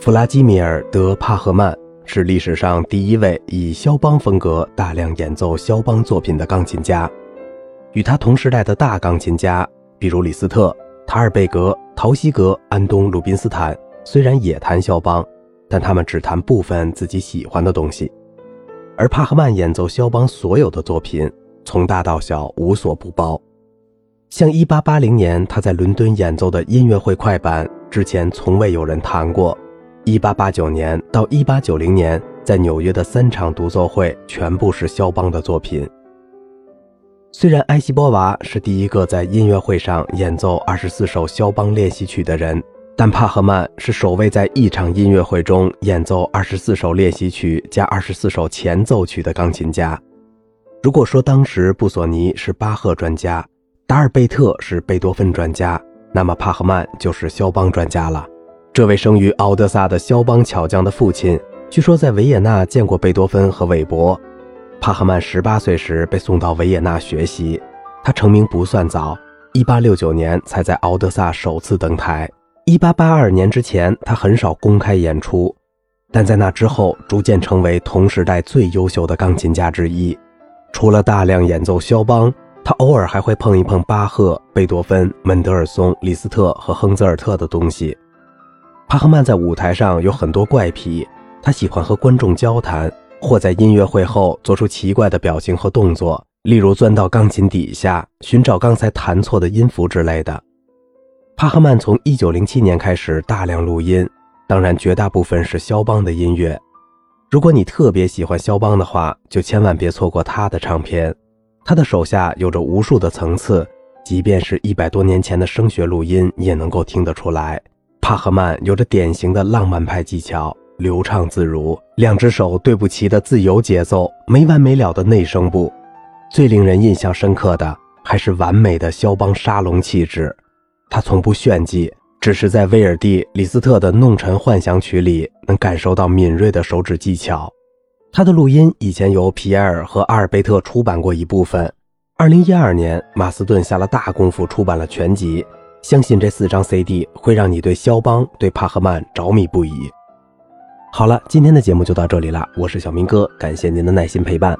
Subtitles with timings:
[0.00, 7.10] 弗拉基米尔·德·帕赫曼是历史上第一位以肖邦风格大量演奏肖邦作品的钢琴家。
[7.92, 10.74] 与他同时代的大钢琴家，比如李斯特、
[11.04, 15.26] 塔尔贝格、陶希格、安东·鲁宾斯坦，虽然也弹肖邦，
[15.68, 18.10] 但他们只弹部分自己喜欢的东西。
[18.96, 21.30] 而帕赫曼演奏肖邦所有的作品，
[21.64, 23.38] 从大到小无所不包。
[24.30, 29.58] 像1880年他在伦敦演奏的音乐会快板，之前从未有人弹过
[30.08, 35.88] ；1889年到1890年在纽约的三场独奏会，全部是肖邦的作品。
[37.30, 42.60] 虽然埃希波娃是第一个在音乐会上演奏二十四首肖邦练习曲的人，
[42.96, 50.00] 但帕赫曼是首位在一场音乐会中演奏二十四首练习曲加二十四首前奏曲的钢琴家。
[50.82, 53.46] 如果说当时布索尼是巴赫专家，
[53.86, 55.80] 达尔贝特是贝多芬专家，
[56.12, 58.26] 那么帕赫曼就是肖邦专家了。
[58.78, 61.36] 这位生于敖德萨的肖邦巧匠的父亲，
[61.68, 64.16] 据说在维也纳见过贝多芬和韦伯。
[64.80, 67.60] 帕赫曼十八岁时被送到维也纳学习，
[68.04, 69.18] 他成名不算早，
[69.52, 72.30] 一八六九年才在敖德萨首次登台。
[72.66, 75.52] 一八八二年之前，他很少公开演出，
[76.12, 80.16] 但在那之后，逐渐成为同时代最优秀的钢琴家之一。
[80.72, 82.32] 除了大量演奏肖邦。
[82.64, 87.96] 他偶尔还会碰一碰巴赫、贝多芬、门德尔松、李斯特和亨泽尔特的东西。
[88.88, 91.06] 帕赫曼在舞台上有很多怪癖，
[91.42, 100.42] 他喜欢和观众交谈，或在音乐会后做出奇怪的表情和动作，例如钻到钢琴底下寻找刚才弹错的音符之类的。
[101.36, 104.08] 帕赫曼从1907年开始大量录音，
[104.48, 106.58] 当然绝大部分是肖邦的音乐。
[107.30, 111.14] 如果你特别喜欢肖邦的话，就千万别错过他的唱片。
[111.62, 113.68] 他的手下有着无数的层次，
[114.02, 117.60] 即便是一百多年前的声学录音，你也能够听得出来。
[118.08, 125.70] 帕赫曼有着典型的浪漫派技巧，流畅自如，两只手对不齐的自由节奏，没完没了的内声部。
[126.32, 130.34] 最令人印象深刻的还是完美的肖邦沙龙气质。
[130.88, 137.52] 他从不炫技，只是在威尔第、李斯特的《弄臣幻想曲》里能感受到敏锐的手指技巧。
[138.10, 141.70] 他的录音以前由皮埃尔和阿尔贝特出版过一部分。
[142.16, 145.44] 二零一二年，马斯顿下了大功夫出版了全集。
[145.82, 149.72] 相信这四张 CD 会让你对肖邦、对帕赫曼着迷不已。
[150.92, 154.56] 好了，今天的节目就到这里了，我是小明哥，感谢您的耐心陪伴。